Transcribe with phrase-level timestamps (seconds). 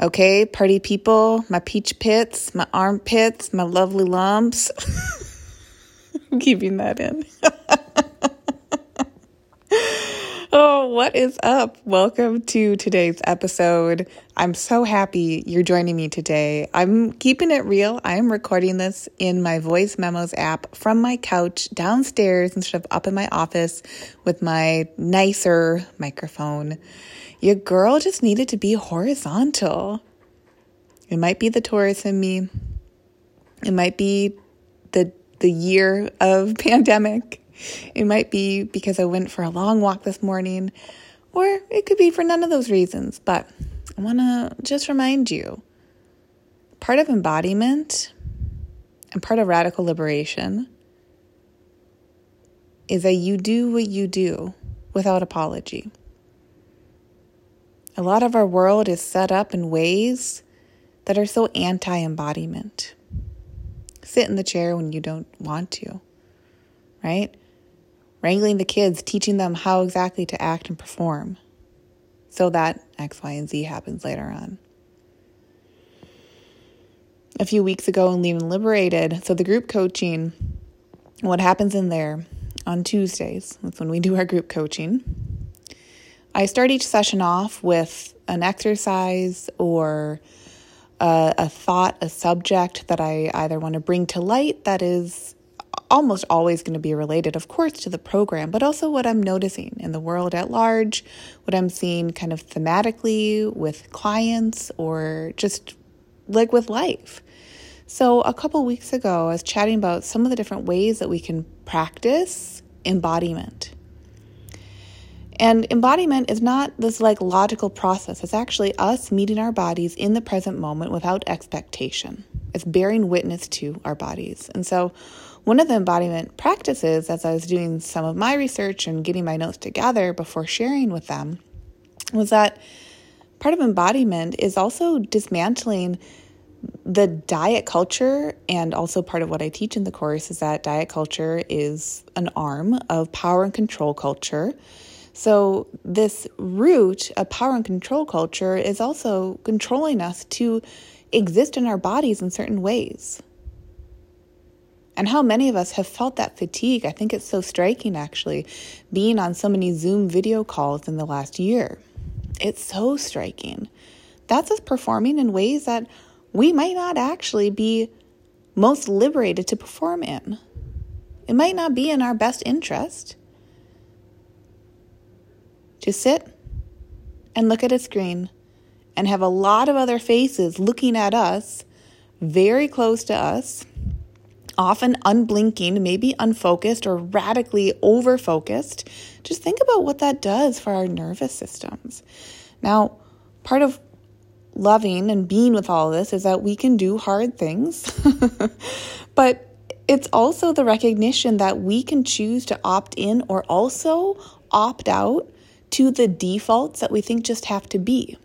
[0.00, 4.70] Okay, party people, my peach pits, my armpits, my lovely lumps.
[6.30, 7.24] I'm keeping that in.
[10.52, 11.78] oh, what is up?
[11.84, 14.06] Welcome to today's episode.
[14.36, 16.68] I'm so happy you're joining me today.
[16.72, 18.00] I'm keeping it real.
[18.04, 23.08] I'm recording this in my voice memos app from my couch downstairs instead of up
[23.08, 23.82] in my office
[24.24, 26.78] with my nicer microphone.
[27.40, 30.02] Your girl just needed to be horizontal.
[31.08, 32.48] It might be the Taurus in me.
[33.64, 34.34] It might be
[34.92, 37.42] the the year of pandemic.
[37.94, 40.72] It might be because I went for a long walk this morning,
[41.32, 43.18] or it could be for none of those reasons.
[43.18, 43.48] But
[43.96, 45.62] I want to just remind you
[46.80, 48.12] part of embodiment
[49.12, 50.68] and part of radical liberation
[52.88, 54.54] is that you do what you do
[54.92, 55.90] without apology.
[57.98, 60.44] A lot of our world is set up in ways
[61.06, 62.94] that are so anti embodiment.
[64.04, 66.00] Sit in the chair when you don't want to,
[67.02, 67.34] right?
[68.22, 71.38] Wrangling the kids, teaching them how exactly to act and perform
[72.30, 74.58] so that X, Y, and Z happens later on.
[77.40, 80.32] A few weeks ago in Lean and Liberated, so the group coaching,
[81.20, 82.24] what happens in there
[82.64, 85.17] on Tuesdays, that's when we do our group coaching
[86.38, 90.20] I start each session off with an exercise or
[91.00, 95.34] a, a, thought, a subject that I either want to bring to light that is
[95.90, 99.20] almost always going to be related, of course, to the program, but also what I'm
[99.20, 101.04] noticing in the world at large,
[101.42, 105.76] what I'm seeing kind of thematically with clients or just
[106.28, 107.20] like with life.
[107.88, 111.08] So, a couple weeks ago, I was chatting about some of the different ways that
[111.08, 113.74] we can practice embodiment.
[115.40, 118.24] And embodiment is not this like logical process.
[118.24, 122.24] It's actually us meeting our bodies in the present moment without expectation.
[122.54, 124.50] It's bearing witness to our bodies.
[124.54, 124.92] And so,
[125.44, 129.24] one of the embodiment practices, as I was doing some of my research and getting
[129.24, 131.38] my notes together before sharing with them,
[132.12, 132.58] was that
[133.38, 135.98] part of embodiment is also dismantling
[136.84, 140.64] the diet culture and also part of what I teach in the course is that
[140.64, 144.54] diet culture is an arm of power and control culture
[145.18, 150.62] so, this root of power and control culture is also controlling us to
[151.10, 153.20] exist in our bodies in certain ways.
[154.96, 156.86] And how many of us have felt that fatigue?
[156.86, 158.46] I think it's so striking actually,
[158.92, 161.80] being on so many Zoom video calls in the last year.
[162.40, 163.68] It's so striking.
[164.28, 165.88] That's us performing in ways that
[166.32, 167.90] we might not actually be
[168.54, 170.38] most liberated to perform in.
[171.26, 173.16] It might not be in our best interest
[175.88, 176.28] to sit
[177.34, 178.28] and look at a screen
[178.94, 181.64] and have a lot of other faces looking at us,
[182.20, 183.64] very close to us,
[184.58, 188.86] often unblinking, maybe unfocused or radically over focused.
[189.22, 192.02] Just think about what that does for our nervous systems.
[192.60, 192.98] Now,
[193.42, 193.80] part of
[194.54, 197.98] loving and being with all of this is that we can do hard things,
[199.14, 199.56] but
[199.88, 204.18] it's also the recognition that we can choose to opt in or also
[204.50, 205.32] opt out
[205.70, 208.16] to the defaults that we think just have to be.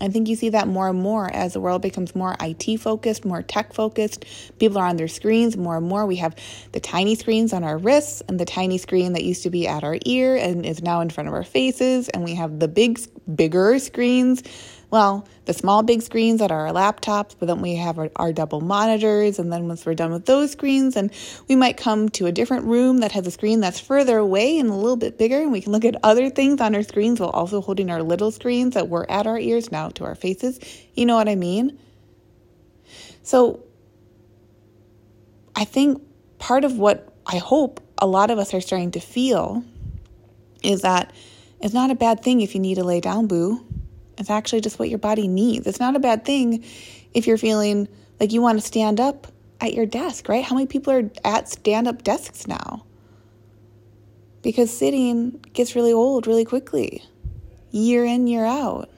[0.00, 3.24] I think you see that more and more as the world becomes more IT focused,
[3.24, 4.24] more tech focused.
[4.58, 6.06] People are on their screens more and more.
[6.06, 6.34] We have
[6.72, 9.84] the tiny screens on our wrists and the tiny screen that used to be at
[9.84, 12.08] our ear and is now in front of our faces.
[12.08, 12.98] And we have the big,
[13.34, 14.42] bigger screens
[14.90, 18.32] well, the small big screens that are our laptops, but then we have our, our,
[18.32, 19.38] double monitors.
[19.38, 21.12] And then once we're done with those screens, and
[21.48, 24.68] we might come to a different room that has a screen that's further away and
[24.68, 27.30] a little bit bigger, and we can look at other things on our screens while
[27.30, 30.58] also holding our little screens that were at our ears now to our faces.
[30.94, 31.78] You know what I mean?
[33.22, 33.62] So
[35.54, 36.02] I think
[36.38, 39.62] part of what I hope a lot of us are starting to feel
[40.64, 41.12] is that
[41.60, 43.64] it's not a bad thing if you need to lay down, boo.
[44.20, 45.66] It's actually just what your body needs.
[45.66, 46.64] It's not a bad thing
[47.14, 47.88] if you're feeling
[48.20, 49.26] like you want to stand up
[49.60, 50.44] at your desk, right?
[50.44, 52.84] How many people are at stand up desks now?
[54.42, 57.02] Because sitting gets really old really quickly,
[57.72, 58.88] year in, year out.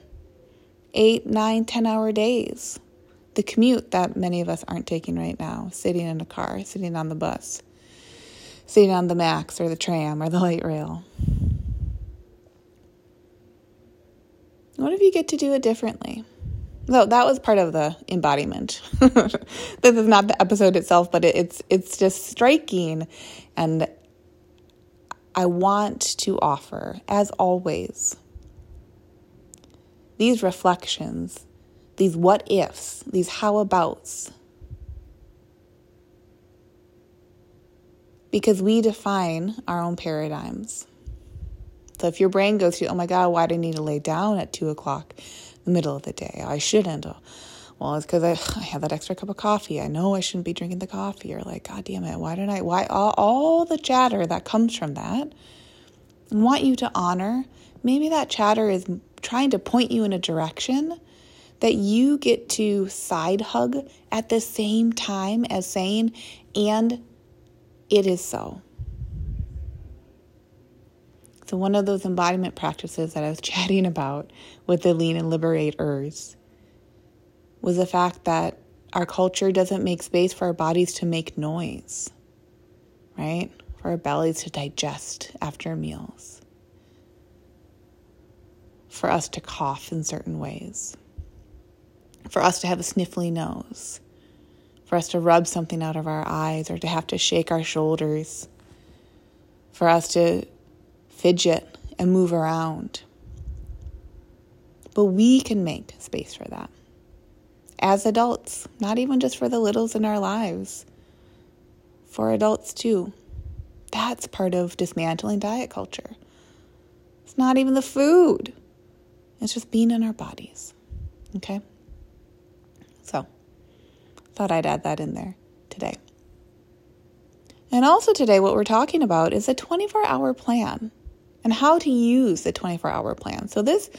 [0.93, 2.79] eight, nine, ten hour days.
[3.35, 6.95] The commute that many of us aren't taking right now, sitting in a car, sitting
[6.95, 7.63] on the bus,
[8.67, 11.03] sitting on the MAX or the tram or the light rail.
[14.83, 16.25] What if you get to do it differently?
[16.87, 18.81] So that was part of the embodiment.
[18.99, 23.07] this is not the episode itself, but it, it's it's just striking,
[23.55, 23.87] and
[25.33, 28.17] I want to offer, as always,
[30.17, 31.45] these reflections,
[31.95, 34.31] these what ifs, these how abouts.
[38.31, 40.87] Because we define our own paradigms.
[42.03, 43.97] So if your brain goes to, oh my God, why do I need to lay
[43.97, 45.23] down at two o'clock in
[45.63, 46.43] the middle of the day?
[46.45, 47.05] I shouldn't.
[47.79, 49.79] Well, it's because I, I have that extra cup of coffee.
[49.79, 51.33] I know I shouldn't be drinking the coffee.
[51.33, 54.77] Or like, God damn it, why did I, why, all, all the chatter that comes
[54.77, 55.31] from that.
[56.29, 57.45] I want you to honor.
[57.83, 58.85] Maybe that chatter is
[59.21, 60.99] trying to point you in a direction
[61.61, 63.77] that you get to side hug
[64.11, 66.11] at the same time as saying,
[66.53, 67.01] and
[67.89, 68.61] it is so.
[71.45, 74.31] So, one of those embodiment practices that I was chatting about
[74.65, 76.35] with the lean and liberators
[77.61, 78.57] was the fact that
[78.93, 82.09] our culture doesn't make space for our bodies to make noise,
[83.17, 83.49] right?
[83.81, 86.41] For our bellies to digest after meals,
[88.87, 90.95] for us to cough in certain ways,
[92.29, 93.99] for us to have a sniffly nose,
[94.85, 97.63] for us to rub something out of our eyes or to have to shake our
[97.63, 98.47] shoulders,
[99.71, 100.45] for us to
[101.23, 103.01] fidget and move around.
[104.93, 106.69] But we can make space for that
[107.79, 110.85] as adults, not even just for the littles in our lives,
[112.07, 113.13] for adults too.
[113.93, 116.11] That's part of dismantling diet culture.
[117.23, 118.51] It's not even the food,
[119.39, 120.73] it's just being in our bodies.
[121.37, 121.61] Okay?
[123.03, 123.25] So,
[124.35, 125.35] thought I'd add that in there
[125.69, 125.95] today.
[127.71, 130.91] And also, today, what we're talking about is a 24 hour plan
[131.43, 133.47] and how to use the 24 hour plan.
[133.47, 133.89] So, this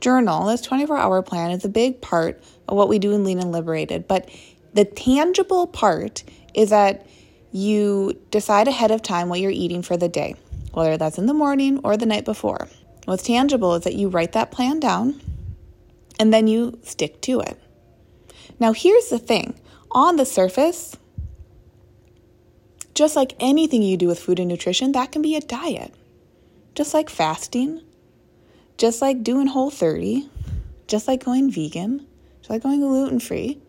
[0.00, 3.38] journal, this 24 hour plan, is a big part of what we do in Lean
[3.38, 4.06] and Liberated.
[4.08, 4.30] But
[4.72, 7.06] the tangible part is that
[7.52, 10.34] you decide ahead of time what you're eating for the day,
[10.72, 12.68] whether that's in the morning or the night before.
[13.04, 15.20] What's tangible is that you write that plan down
[16.18, 17.60] and then you stick to it.
[18.58, 19.58] Now, here's the thing
[19.90, 20.96] on the surface,
[22.94, 25.92] just like anything you do with food and nutrition, that can be a diet
[26.74, 27.80] just like fasting,
[28.76, 30.28] just like doing whole 30,
[30.86, 32.06] just like going vegan,
[32.40, 33.60] just like going gluten free.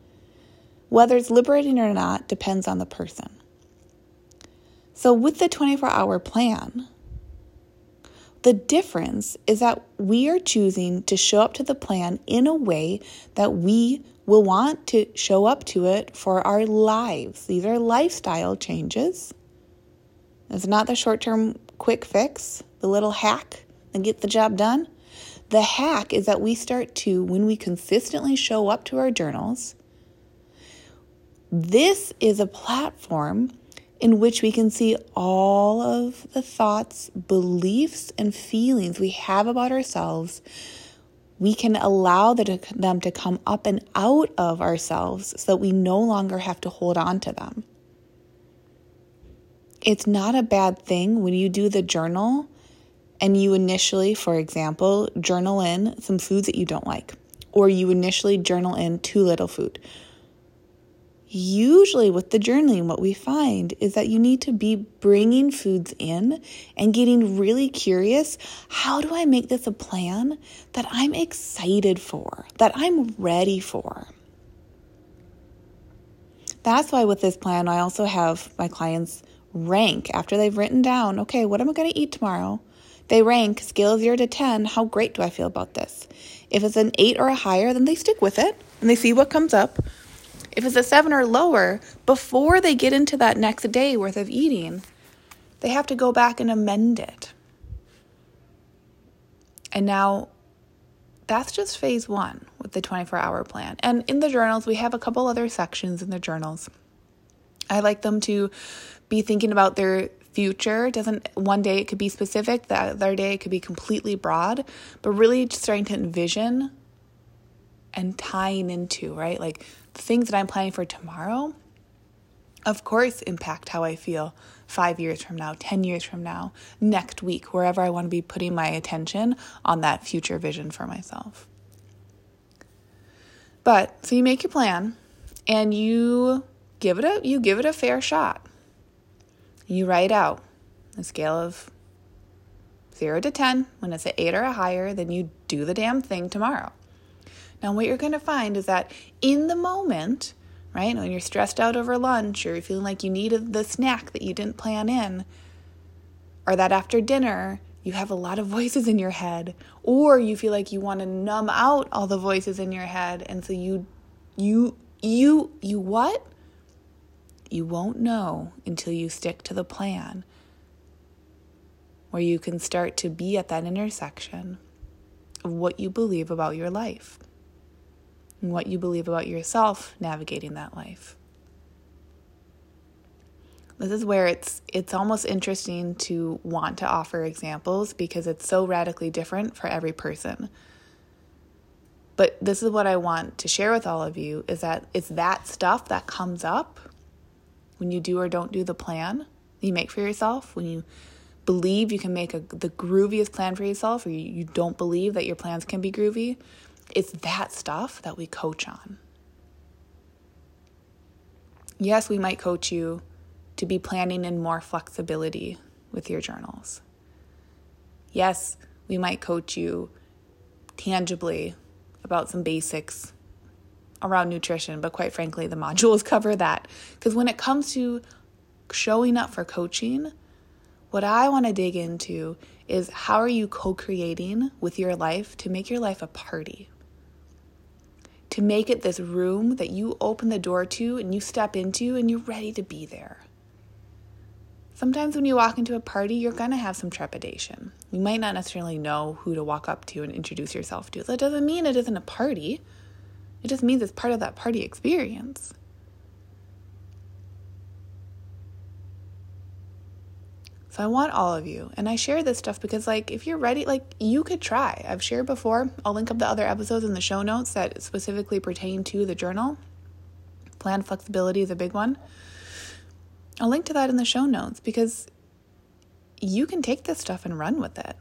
[0.90, 3.30] Whether it's liberating or not depends on the person.
[4.94, 6.88] So, with the 24 hour plan,
[8.44, 12.54] the difference is that we are choosing to show up to the plan in a
[12.54, 13.02] way
[13.34, 17.48] that we will want to show up to it for our lives.
[17.48, 19.34] These are lifestyle changes.
[20.50, 23.66] It's not the short term quick fix the little hack
[23.96, 24.88] and get the job done?
[25.50, 29.74] The hack is that we start to, when we consistently show up to our journals,
[31.52, 33.58] this is a platform
[34.00, 39.72] in which we can see all of the thoughts, beliefs, and feelings we have about
[39.72, 40.44] ourselves.
[41.40, 46.00] We can allow them to come up and out of ourselves so that we no
[46.00, 47.64] longer have to hold on to them.
[49.82, 52.48] It's not a bad thing when you do the journal
[53.22, 57.14] and you initially, for example, journal in some foods that you don't like,
[57.52, 59.80] or you initially journal in too little food.
[61.28, 65.94] Usually, with the journaling, what we find is that you need to be bringing foods
[66.00, 66.42] in
[66.78, 68.38] and getting really curious.
[68.70, 70.38] How do I make this a plan
[70.74, 74.08] that I'm excited for, that I'm ready for?
[76.64, 81.20] That's why, with this plan, I also have my clients rank after they've written down,
[81.22, 82.62] okay, what am I going to eat tomorrow?
[83.08, 84.66] They rank scale of 0 to 10.
[84.66, 86.08] How great do I feel about this?
[86.50, 89.14] If it's an 8 or a higher, then they stick with it and they see
[89.14, 89.80] what comes up.
[90.52, 94.30] If it's a 7 or lower, before they get into that next day worth of
[94.30, 94.84] eating,
[95.60, 97.34] they have to go back and amend it.
[99.72, 100.30] And now
[101.28, 103.76] that's just phase one with the 24 hour plan.
[103.80, 106.70] And in the journals, we have a couple other sections in the journals.
[107.70, 108.52] I like them to
[109.10, 110.92] be thinking about their future.
[110.92, 114.66] Doesn't one day it could be specific, the other day it could be completely broad,
[115.02, 116.72] but really starting to envision
[117.94, 119.40] and tying into, right?
[119.40, 121.56] Like the things that I'm planning for tomorrow,
[122.66, 124.36] of course, impact how I feel
[124.68, 126.52] five years from now, 10 years from now,
[126.82, 130.86] next week, wherever I want to be putting my attention on that future vision for
[130.86, 131.48] myself.
[133.64, 134.98] But so you make your plan
[135.48, 136.44] and you
[136.80, 138.45] give it a you give it a fair shot.
[139.68, 140.44] You write out
[140.98, 141.72] a scale of
[142.96, 143.68] 0 to 10.
[143.80, 146.72] When it's an 8 or a higher, then you do the damn thing tomorrow.
[147.62, 148.92] Now, what you're going to find is that
[149.22, 150.34] in the moment,
[150.74, 154.12] right, when you're stressed out over lunch or you're feeling like you needed the snack
[154.12, 155.26] that you didn't plan in,
[156.46, 160.36] or that after dinner you have a lot of voices in your head, or you
[160.36, 163.54] feel like you want to numb out all the voices in your head, and so
[163.54, 163.86] you,
[164.36, 166.26] you, you, you what?
[167.50, 170.24] You won't know until you stick to the plan
[172.10, 174.58] where you can start to be at that intersection
[175.44, 177.20] of what you believe about your life
[178.42, 181.16] and what you believe about yourself navigating that life.
[183.78, 188.66] This is where it's it's almost interesting to want to offer examples because it's so
[188.66, 190.50] radically different for every person.
[192.16, 195.10] But this is what I want to share with all of you is that it's
[195.10, 196.80] that stuff that comes up
[197.78, 199.26] when you do or don't do the plan
[199.60, 200.84] you make for yourself, when you
[201.46, 205.14] believe you can make a, the grooviest plan for yourself or you, you don't believe
[205.14, 206.38] that your plans can be groovy,
[206.96, 208.98] it's that stuff that we coach on.
[211.78, 213.02] Yes, we might coach you
[213.58, 215.58] to be planning in more flexibility
[215.92, 216.82] with your journals.
[218.12, 219.90] Yes, we might coach you
[220.78, 221.56] tangibly
[222.04, 223.14] about some basics
[224.06, 226.68] around nutrition, but quite frankly, the modules cover that.
[226.94, 228.02] Because when it comes to
[228.72, 230.12] showing up for coaching,
[230.92, 235.36] what I want to dig into is how are you co creating with your life
[235.38, 236.70] to make your life a party?
[238.32, 241.96] To make it this room that you open the door to and you step into
[241.96, 243.26] and you're ready to be there.
[244.74, 247.72] Sometimes when you walk into a party, you're going to have some trepidation.
[247.92, 251.04] You might not necessarily know who to walk up to and introduce yourself to.
[251.04, 252.60] That doesn't mean it isn't a party,
[253.46, 255.54] it just means it's part of that party experience.
[260.72, 261.70] So I want all of you.
[261.78, 264.84] And I share this stuff because, like, if you're ready, like, you could try.
[264.90, 265.70] I've shared before.
[265.86, 269.14] I'll link up the other episodes in the show notes that specifically pertain to the
[269.14, 269.60] journal.
[270.58, 272.00] Plan flexibility is a big one.
[273.40, 275.08] I'll link to that in the show notes because
[276.20, 277.96] you can take this stuff and run with it.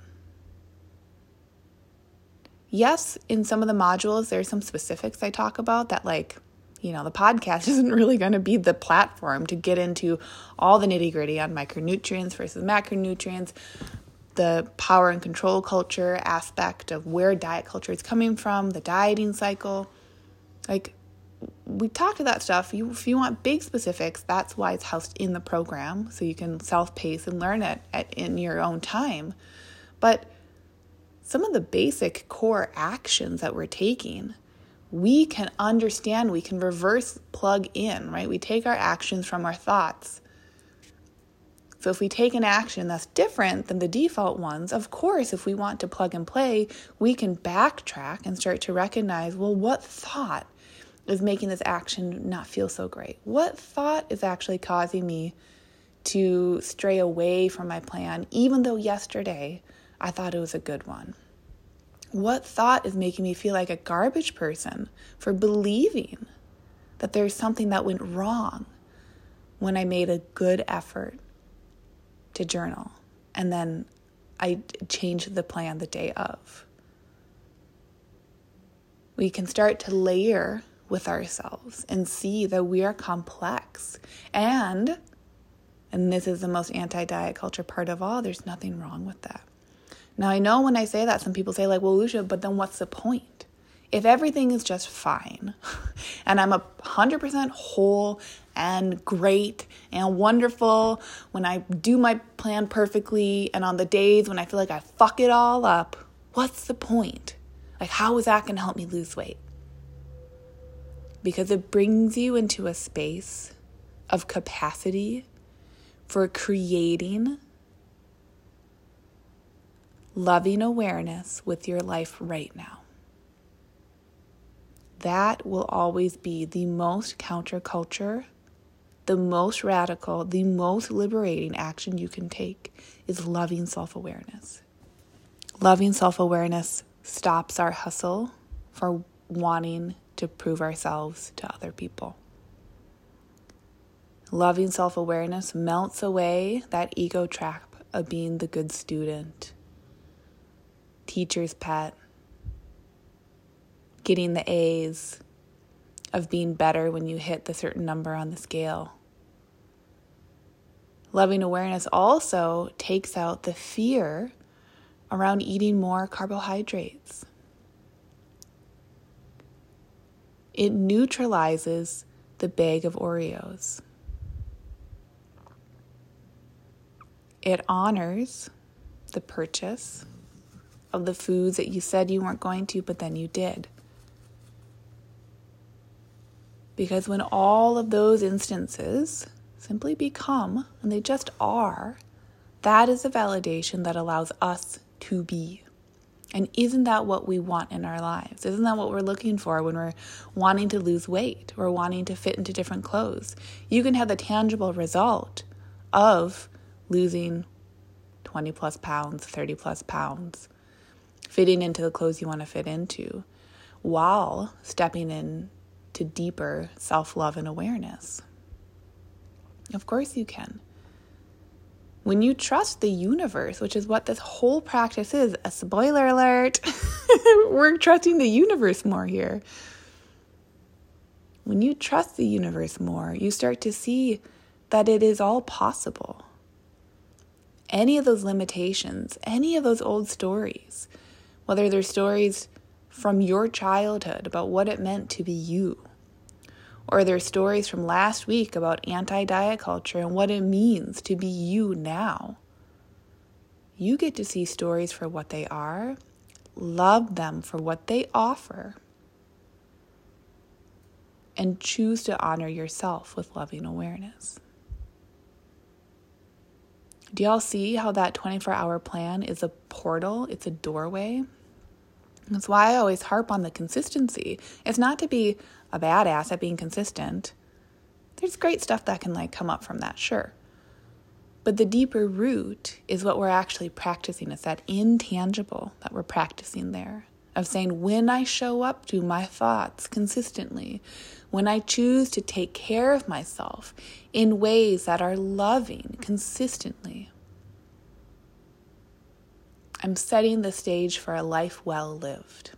[2.74, 6.34] Yes, in some of the modules, there's some specifics I talk about that, like,
[6.80, 10.18] you know, the podcast isn't really going to be the platform to get into
[10.58, 13.52] all the nitty gritty on micronutrients versus macronutrients,
[14.34, 19.34] the power and control culture aspect of where diet culture is coming from, the dieting
[19.34, 19.88] cycle.
[20.68, 20.94] Like,
[21.66, 22.74] we talk to that stuff.
[22.74, 26.34] You, if you want big specifics, that's why it's housed in the program, so you
[26.34, 29.32] can self pace and learn it at, in your own time.
[30.00, 30.26] But
[31.24, 34.34] some of the basic core actions that we're taking
[34.94, 38.28] we can understand, we can reverse plug in, right?
[38.28, 40.20] We take our actions from our thoughts.
[41.80, 45.46] So if we take an action that's different than the default ones, of course, if
[45.46, 46.68] we want to plug and play,
[47.00, 50.46] we can backtrack and start to recognize well, what thought
[51.08, 53.18] is making this action not feel so great?
[53.24, 55.34] What thought is actually causing me
[56.04, 59.60] to stray away from my plan, even though yesterday
[60.04, 61.14] I thought it was a good one?
[62.12, 66.26] What thought is making me feel like a garbage person for believing
[66.98, 68.66] that there's something that went wrong
[69.60, 71.18] when I made a good effort
[72.34, 72.92] to journal
[73.34, 73.86] and then
[74.38, 76.66] I changed the plan the day of?
[79.16, 83.98] We can start to layer with ourselves and see that we are complex
[84.34, 84.98] and
[85.90, 89.40] and this is the most anti-diet culture part of all there's nothing wrong with that
[90.16, 92.56] now, I know when I say that, some people say, like, well, Lucia, but then
[92.56, 93.46] what's the point?
[93.90, 95.54] If everything is just fine
[96.26, 98.20] and I'm a 100% whole
[98.56, 101.02] and great and wonderful
[101.32, 104.80] when I do my plan perfectly and on the days when I feel like I
[104.80, 105.96] fuck it all up,
[106.34, 107.36] what's the point?
[107.80, 109.38] Like, how is that going to help me lose weight?
[111.22, 113.52] Because it brings you into a space
[114.10, 115.24] of capacity
[116.06, 117.38] for creating
[120.14, 122.80] loving awareness with your life right now.
[125.00, 128.24] That will always be the most counterculture,
[129.06, 132.72] the most radical, the most liberating action you can take
[133.06, 134.62] is loving self awareness.
[135.60, 138.32] Loving self awareness stops our hustle
[138.72, 142.16] for wanting to prove ourselves to other people.
[144.30, 149.53] Loving self awareness melts away that ego trap of being the good student
[151.06, 151.94] teacher's pet,
[154.02, 155.20] getting the A's,
[156.12, 158.92] of being better when you hit the certain number on the scale.
[161.12, 164.32] Loving awareness also takes out the fear
[165.10, 167.24] around eating more carbohydrates.
[170.52, 172.04] It neutralizes
[172.38, 173.80] the bag of Oreos.
[177.42, 178.50] It honors
[179.12, 180.06] the purchase
[180.94, 183.68] of the foods that you said you weren't going to, but then you did.
[186.76, 189.26] Because when all of those instances
[189.58, 191.98] simply become, and they just are,
[192.62, 195.62] that is a validation that allows us to be.
[196.32, 198.44] And isn't that what we want in our lives?
[198.44, 199.92] Isn't that what we're looking for when we're
[200.34, 203.36] wanting to lose weight or wanting to fit into different clothes?
[203.68, 205.44] You can have the tangible result
[205.92, 206.48] of
[206.88, 207.44] losing
[208.24, 210.48] 20 plus pounds, 30 plus pounds,
[211.34, 213.24] fitting into the clothes you want to fit into,
[213.82, 215.50] while stepping in
[215.92, 218.22] to deeper self love and awareness.
[219.74, 220.60] Of course, you can.
[222.04, 226.60] When you trust the universe, which is what this whole practice is, a spoiler alert,
[227.50, 229.42] we're trusting the universe more here.
[231.42, 234.20] When you trust the universe more, you start to see
[234.70, 236.24] that it is all possible.
[237.70, 240.86] Any of those limitations, any of those old stories,
[241.46, 242.48] whether they're stories
[242.88, 245.86] from your childhood about what it meant to be you,
[246.88, 251.16] or they're stories from last week about anti diet culture and what it means to
[251.16, 252.38] be you now.
[253.76, 255.96] You get to see stories for what they are,
[256.54, 258.76] love them for what they offer,
[261.36, 264.38] and choose to honor yourself with loving awareness.
[267.14, 270.26] Do y'all see how that 24 hour plan is a portal?
[270.28, 271.22] It's a doorway.
[272.28, 274.40] That's why I always harp on the consistency.
[274.66, 275.36] It's not to be
[275.72, 277.32] a badass at being consistent.
[278.16, 280.32] There's great stuff that can like come up from that, sure.
[281.44, 284.32] But the deeper root is what we're actually practicing.
[284.32, 289.24] It's that intangible that we're practicing there of saying, when I show up to my
[289.24, 290.80] thoughts consistently,
[291.30, 293.74] when I choose to take care of myself
[294.12, 297.10] in ways that are loving consistently,
[299.84, 302.52] I'm setting the stage for a life well lived.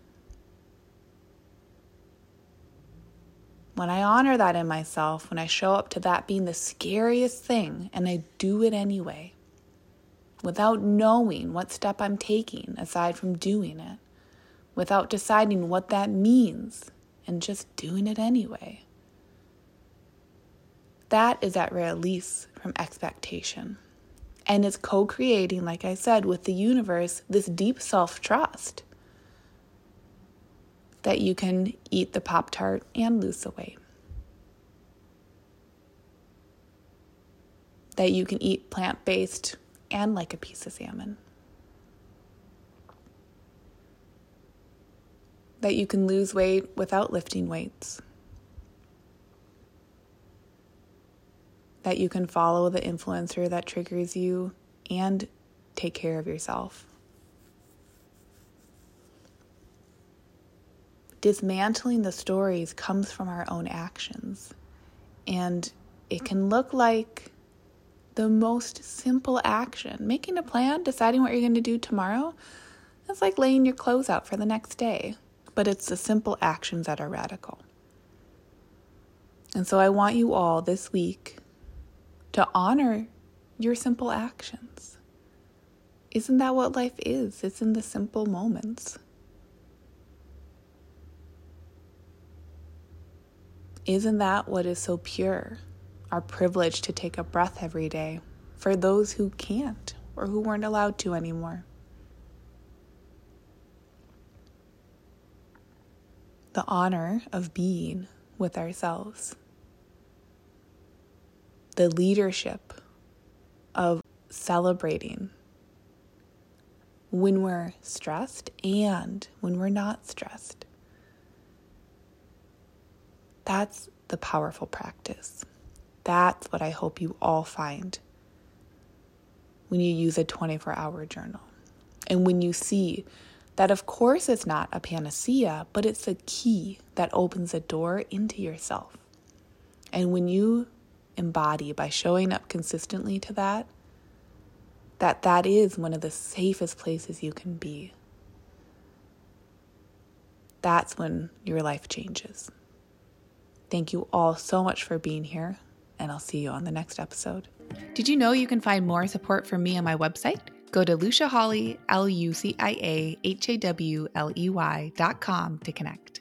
[3.74, 7.42] When I honor that in myself, when I show up to that being the scariest
[7.42, 9.32] thing and I do it anyway,
[10.44, 13.98] without knowing what step I'm taking aside from doing it,
[14.76, 16.92] without deciding what that means
[17.26, 18.84] and just doing it anyway.
[21.08, 23.78] That is at release from expectation.
[24.46, 28.82] And it's co creating, like I said, with the universe, this deep self trust
[31.02, 33.78] that you can eat the Pop Tart and lose the weight.
[37.96, 39.56] That you can eat plant based
[39.90, 41.16] and like a piece of salmon.
[45.60, 48.02] That you can lose weight without lifting weights.
[51.86, 54.52] That you can follow the influencer that triggers you
[54.90, 55.26] and
[55.76, 56.84] take care of yourself.
[61.26, 64.54] dismantling the stories comes from our own actions.
[65.26, 65.68] And
[66.08, 67.32] it can look like
[68.14, 70.06] the most simple action.
[70.06, 72.32] Making a plan, deciding what you're going to do tomorrow,
[73.08, 75.16] it's like laying your clothes out for the next day.
[75.56, 77.58] But it's the simple actions that are radical.
[79.52, 81.38] And so I want you all this week
[82.36, 83.06] to honor
[83.58, 84.98] your simple actions.
[86.10, 87.42] Isn't that what life is?
[87.42, 88.98] It's in the simple moments.
[93.86, 95.60] Isn't that what is so pure?
[96.12, 98.20] Our privilege to take a breath every day
[98.58, 101.64] for those who can't or who weren't allowed to anymore.
[106.52, 109.36] The honor of being with ourselves.
[111.76, 112.74] The leadership
[113.74, 115.30] of celebrating
[117.10, 120.64] when we're stressed and when we're not stressed.
[123.44, 125.44] That's the powerful practice.
[126.04, 127.98] That's what I hope you all find
[129.68, 131.40] when you use a 24 hour journal.
[132.08, 133.04] And when you see
[133.56, 138.04] that, of course, it's not a panacea, but it's a key that opens a door
[138.10, 138.96] into yourself.
[139.92, 140.66] And when you
[141.16, 143.66] embody by showing up consistently to that,
[144.98, 147.92] that that is one of the safest places you can be.
[150.62, 152.50] That's when your life changes.
[153.70, 155.58] Thank you all so much for being here,
[155.98, 157.48] and I'll see you on the next episode.
[157.94, 160.40] Did you know you can find more support from me on my website?
[160.70, 164.92] Go to Lucia Hawley, L U C I A H A W L E Y
[164.96, 166.20] dot com to connect.